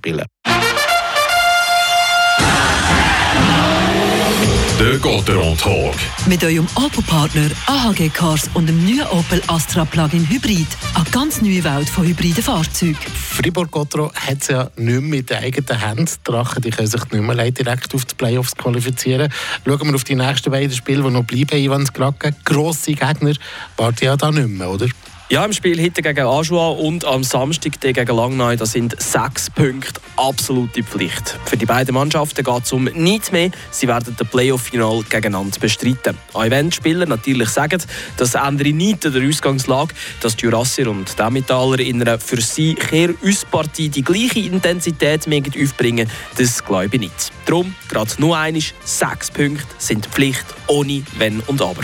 spielen. 0.00 0.24
Der 4.80 4.96
Gotteron 4.98 5.58
Talk. 5.58 5.94
Mit 6.26 6.42
eurem 6.42 6.66
Opel-Partner 6.74 7.50
AHG 7.66 8.08
Cars 8.08 8.48
und 8.54 8.66
dem 8.66 8.82
neuen 8.82 9.06
Opel 9.08 9.42
Astra 9.46 9.84
Plug-in 9.84 10.26
Hybrid. 10.26 10.66
Eine 10.94 11.04
ganz 11.10 11.42
neue 11.42 11.62
Welt 11.64 11.90
von 11.90 12.06
hybriden 12.06 12.42
Fahrzeugen. 12.42 12.96
Fribourg-Gotteron 12.96 14.10
hat 14.14 14.38
es 14.40 14.48
ja 14.48 14.70
nicht 14.76 14.86
mehr 14.86 15.00
mit 15.02 15.28
den 15.28 15.36
eigenen 15.36 15.78
Händen. 15.78 16.06
Die 16.06 16.24
Drachen 16.24 16.62
die 16.62 16.70
können 16.70 16.88
sich 16.88 17.10
nicht 17.10 17.22
mehr 17.22 17.50
direkt 17.50 17.94
auf 17.94 18.06
die 18.06 18.14
Playoffs 18.14 18.56
qualifizieren. 18.56 19.30
Schauen 19.66 19.86
wir 19.86 19.94
auf 19.94 20.04
die 20.04 20.14
nächsten 20.14 20.50
beiden 20.50 20.74
Spiele, 20.74 21.02
die 21.02 21.10
noch 21.10 21.24
bleiben. 21.24 21.58
Ivan 21.58 21.84
Skrake, 21.84 22.34
grosse 22.46 22.94
Gegner, 22.94 23.34
warten 23.76 24.04
ja 24.06 24.16
da 24.16 24.30
nicht 24.30 24.48
mehr, 24.48 24.70
oder? 24.70 24.86
Ja, 25.30 25.44
im 25.44 25.52
Spiel 25.52 25.80
heute 25.80 26.02
gegen 26.02 26.26
Aschua 26.26 26.70
und 26.70 27.04
am 27.04 27.22
Samstag 27.22 27.80
gegen 27.80 28.04
Langnau, 28.04 28.56
das 28.56 28.72
sind 28.72 29.00
sechs 29.00 29.48
Punkte 29.48 30.00
absolute 30.16 30.82
Pflicht. 30.82 31.38
Für 31.44 31.56
die 31.56 31.66
beiden 31.66 31.94
Mannschaften 31.94 32.42
geht 32.42 32.64
es 32.64 32.72
um 32.72 32.86
nichts 32.86 33.30
mehr. 33.30 33.52
Sie 33.70 33.86
werden 33.86 34.16
das 34.18 34.26
Playoff-Final 34.26 35.04
gegeneinander 35.08 35.56
bestreiten. 35.60 36.18
Auch 36.32 36.50
wenn 36.50 36.70
die 36.70 36.74
Spieler 36.74 37.06
natürlich 37.06 37.48
sagen, 37.50 37.80
das 38.16 38.34
ändere 38.34 38.72
nichts 38.72 39.06
an 39.06 39.12
der 39.12 39.28
Ausgangslage, 39.28 39.94
dass 40.20 40.34
die 40.34 40.46
Jurassier 40.46 40.90
und 40.90 41.16
die 41.16 41.22
Emmentaler 41.22 41.78
in 41.78 42.02
einer 42.02 42.18
für 42.18 42.40
sie 42.40 42.74
Kehr-Uns-Partie 42.74 43.88
die 43.88 44.02
gleiche 44.02 44.40
Intensität 44.40 45.28
aufbringen, 45.28 46.10
das 46.38 46.64
glaube 46.64 46.88
ich 46.90 47.00
nicht. 47.02 47.30
Darum, 47.46 47.76
gerade 47.88 48.10
nur 48.18 48.36
eines, 48.36 48.74
sechs 48.84 49.30
Punkte 49.30 49.64
sind 49.78 50.06
Pflicht, 50.06 50.46
ohne 50.66 51.04
Wenn 51.18 51.38
und 51.46 51.62
Aber. 51.62 51.82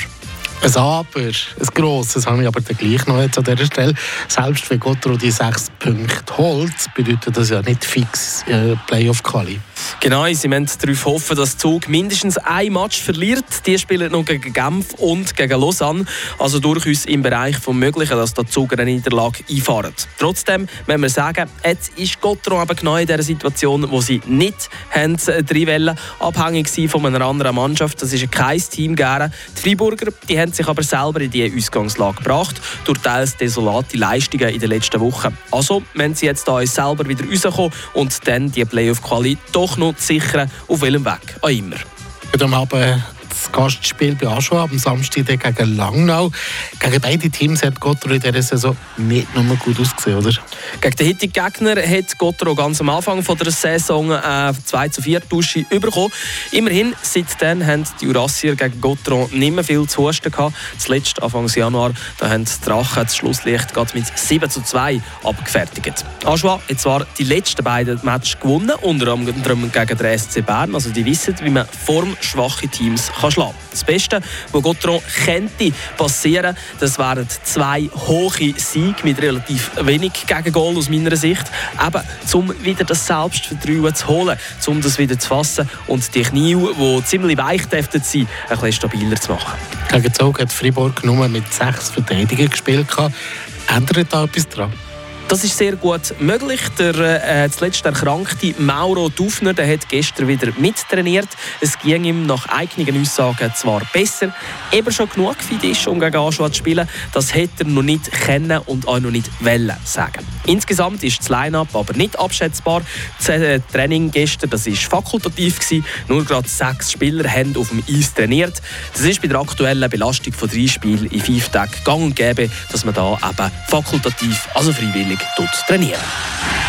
Ein 0.62 0.70
Aber, 0.70 1.20
ein 1.60 1.66
grosses, 1.74 2.26
habe 2.26 2.42
ich 2.42 2.48
aber 2.48 2.60
gleich 2.60 3.06
noch 3.06 3.20
jetzt 3.20 3.38
an 3.38 3.44
dieser 3.44 3.66
Stelle. 3.66 3.94
Selbst 4.26 4.68
wenn 4.70 4.80
Gottro 4.80 5.16
die 5.16 5.30
sechs 5.30 5.70
Punkte 5.78 6.36
holt, 6.36 6.72
bedeutet 6.94 7.36
das 7.36 7.50
ja 7.50 7.62
nicht 7.62 7.84
fix 7.84 8.42
äh, 8.48 8.74
Playoff-Quali. 8.86 9.60
Genau, 10.06 10.24
sie 10.32 10.46
müssen 10.46 10.68
darauf 10.80 11.04
hoffen, 11.04 11.36
dass 11.36 11.58
Zug 11.58 11.88
mindestens 11.88 12.38
ein 12.38 12.72
Match 12.72 13.02
verliert. 13.02 13.44
Die 13.66 13.76
spielen 13.76 14.12
noch 14.12 14.24
gegen 14.24 14.52
Genf 14.52 14.94
und 14.98 15.34
gegen 15.34 15.60
Lausanne. 15.60 16.04
Also 16.38 16.60
durchaus 16.60 17.06
im 17.06 17.22
Bereich 17.22 17.58
des 17.58 17.74
Möglichen, 17.74 18.16
dass 18.16 18.32
der 18.32 18.46
Zug 18.46 18.72
eine 18.74 18.84
Niederlage 18.84 19.42
einfahren. 19.50 19.92
Trotzdem 20.16 20.68
müssen 20.86 21.02
wir 21.02 21.08
sagen, 21.08 21.50
jetzt 21.64 21.98
ist 21.98 22.20
Gottro 22.20 22.62
eben 22.62 22.76
genau 22.76 22.98
in 22.98 23.08
der 23.08 23.20
Situation, 23.20 23.90
wo 23.90 24.00
sie 24.00 24.20
nicht 24.26 24.70
haben, 24.90 25.16
äh, 25.26 25.94
abhängig 26.20 26.68
sind 26.68 26.88
von 26.88 27.04
einer 27.04 27.22
anderen 27.22 27.56
Mannschaft. 27.56 28.00
Das 28.00 28.12
ist 28.12 28.30
kein 28.30 28.60
Team 28.60 28.94
gegeben. 28.94 29.32
Die 29.56 29.60
Freiburger 29.60 30.12
die 30.28 30.38
haben 30.38 30.52
sich 30.52 30.68
aber 30.68 30.84
selber 30.84 31.20
in 31.20 31.32
diese 31.32 31.52
Ausgangslage 31.52 32.18
gebracht, 32.18 32.60
durch 32.84 32.98
teils 32.98 33.36
desolate 33.38 33.96
Leistungen 33.96 34.50
in 34.50 34.60
den 34.60 34.70
letzten 34.70 35.00
Wochen. 35.00 35.36
Also 35.50 35.82
wenn 35.94 36.14
sie 36.14 36.26
jetzt 36.26 36.46
da 36.46 36.64
selber 36.64 37.08
wieder 37.08 37.24
rauskommen 37.28 37.72
und 37.94 38.28
dann 38.28 38.52
die 38.52 38.64
Playoff-Quali 38.64 39.36
doch 39.50 39.76
noch 39.76 39.95
sichern, 39.96 40.50
auf 40.68 40.80
welchem 40.80 41.04
Weg 41.04 41.36
auch 41.40 41.48
immer. 41.48 41.76
Heute 42.32 42.44
Abend 42.46 42.72
das 42.72 43.15
Gastspiel 43.56 44.14
bei 44.14 44.26
Aschua 44.26 44.64
am 44.64 44.78
Samstag 44.78 45.24
gegen 45.24 45.76
Langnau. 45.76 46.30
Gegen 46.78 47.00
beide 47.00 47.30
Teams 47.30 47.62
hat 47.62 47.80
Gotthard 47.80 48.12
in 48.12 48.20
dieser 48.20 48.42
Saison 48.42 48.76
nicht 48.98 49.34
nur 49.34 49.56
gut 49.56 49.80
ausgesehen, 49.80 50.18
oder? 50.18 50.30
Gegen 50.82 50.96
den 50.96 51.08
heutigen 51.08 51.32
Gegner 51.32 51.76
hat 51.80 52.18
Gotthard 52.18 52.54
ganz 52.54 52.82
am 52.82 52.90
Anfang 52.90 53.24
der 53.24 53.50
Saison 53.50 54.10
äh, 54.12 54.52
2 54.62 54.88
zu 54.90 55.00
4 55.00 55.20
Dusche 55.20 55.64
bekommen. 55.70 56.12
Immerhin, 56.52 56.94
seitdem 57.00 57.66
haben 57.66 57.84
die 57.98 58.04
Jurassier 58.04 58.56
gegen 58.56 58.78
Gotthard 58.78 59.32
nicht 59.32 59.54
mehr 59.54 59.64
viel 59.64 59.86
zu 59.88 60.02
husten 60.02 60.30
gehabt. 60.30 60.54
Zuletzt, 60.76 61.22
Anfang 61.22 61.48
Januar, 61.48 61.92
da 62.18 62.28
haben 62.28 62.44
die 62.44 62.62
Drachen 62.62 63.04
das 63.04 63.16
Schlusslicht 63.16 63.74
mit 63.94 64.18
7 64.18 64.50
zu 64.50 64.60
2 64.60 65.00
abgefertigt. 65.24 66.04
Aschua 66.26 66.60
hat 66.68 66.78
zwar 66.78 67.06
die 67.16 67.24
letzten 67.24 67.64
beiden 67.64 67.98
Matches 68.02 68.38
gewonnen, 68.38 68.72
unter 68.82 69.12
anderem 69.12 69.72
gegen 69.72 69.96
den 69.96 70.18
SC 70.18 70.44
Bern. 70.44 70.74
Also 70.74 70.90
die 70.90 71.06
wissen, 71.06 71.34
wie 71.40 71.48
man 71.48 71.66
formschwache 71.86 72.68
Teams 72.68 73.10
kann 73.18 73.30
schlagen 73.30 73.45
Das 73.70 73.84
Beste, 73.84 74.20
was 74.52 74.62
Gotron 74.62 75.00
könnte 75.24 75.72
passieren, 75.96 76.56
das 76.80 76.98
wären 76.98 77.26
zwei 77.44 77.90
hohe 78.06 78.54
Siege 78.56 78.96
mit 79.02 79.20
relativ 79.20 79.70
wenig 79.82 80.12
Gegengol 80.26 80.76
aus 80.76 80.88
meiner 80.88 81.16
Sicht. 81.16 81.44
Eben, 81.84 82.02
um 82.32 82.64
wieder 82.64 82.84
das 82.84 83.06
Selbstvertrauen 83.06 83.94
zu 83.94 84.06
holen, 84.06 84.38
um 84.66 84.80
das 84.80 84.98
wieder 84.98 85.18
zu 85.18 85.28
fassen 85.28 85.68
und 85.86 86.14
die 86.14 86.22
Knie, 86.22 86.56
die 86.56 87.04
ziemlich 87.04 87.38
weich 87.38 87.66
dürften 87.66 88.02
sein, 88.02 88.28
ein 88.48 88.56
bisschen 88.56 88.72
stabiler 88.72 89.20
zu 89.20 89.32
machen. 89.32 89.58
Gegen 89.90 90.12
Zug 90.12 90.40
hat 90.40 90.52
Fribourg 90.52 91.04
nur 91.04 91.28
mit 91.28 91.52
sechs 91.52 91.90
Verteidigern 91.90 92.50
gespielt. 92.50 92.86
Ändert 93.68 94.12
da 94.12 94.24
etwas 94.24 94.48
daran? 94.48 94.72
Das 95.28 95.42
ist 95.42 95.58
sehr 95.58 95.74
gut 95.74 96.14
möglich. 96.20 96.60
Der 96.78 97.44
äh, 97.44 97.50
zuletzt 97.50 97.84
erkrankte 97.84 98.54
Mauro 98.58 99.08
Dufner 99.08 99.54
der 99.54 99.68
hat 99.68 99.88
gestern 99.88 100.28
wieder 100.28 100.52
mittrainiert. 100.56 101.28
Es 101.60 101.76
ging 101.80 102.04
ihm 102.04 102.26
nach 102.26 102.46
eigenen 102.48 103.02
Aussagen 103.02 103.52
zwar 103.56 103.82
besser, 103.92 104.32
eben 104.70 104.92
schon 104.92 105.10
genug 105.10 105.34
fit 105.42 105.64
ist, 105.64 105.84
um 105.88 105.98
gegen 105.98 106.16
Aschua 106.16 106.52
zu 106.52 106.58
spielen. 106.58 106.88
Das 107.12 107.34
hätte 107.34 107.64
er 107.64 107.66
noch 107.66 107.82
nicht 107.82 108.12
kennen 108.12 108.60
und 108.66 108.86
auch 108.86 109.00
noch 109.00 109.10
nicht 109.10 109.28
wollen 109.40 109.72
sagen. 109.84 110.24
Insgesamt 110.46 111.02
ist 111.02 111.18
das 111.18 111.28
Line-Up 111.28 111.74
aber 111.74 111.94
nicht 111.94 112.16
abschätzbar. 112.16 112.82
Das 113.18 113.28
äh, 113.28 113.58
Training 113.72 114.12
gestern 114.12 114.50
das 114.50 114.68
ist 114.68 114.84
fakultativ. 114.84 115.58
Nur 116.06 116.24
gerade 116.24 116.48
sechs 116.48 116.92
Spieler 116.92 117.28
haben 117.28 117.56
auf 117.56 117.70
dem 117.70 117.82
Eis 117.90 118.14
trainiert. 118.14 118.62
Das 118.92 119.02
ist 119.02 119.20
bei 119.20 119.26
der 119.26 119.40
aktuellen 119.40 119.90
Belastung 119.90 120.32
von 120.32 120.48
drei 120.48 120.68
Spielen 120.68 121.06
in 121.06 121.20
fünf 121.20 121.48
Tagen 121.48 121.72
gang 121.84 122.02
und 122.02 122.14
gäbe, 122.14 122.48
dass 122.70 122.84
man 122.84 122.94
da 122.94 123.14
eben 123.14 123.50
fakultativ, 123.66 124.48
also 124.54 124.72
freiwillig, 124.72 125.15
Dominik 125.16 125.34
Tuc 125.34 125.66
trainiera. 125.66 126.65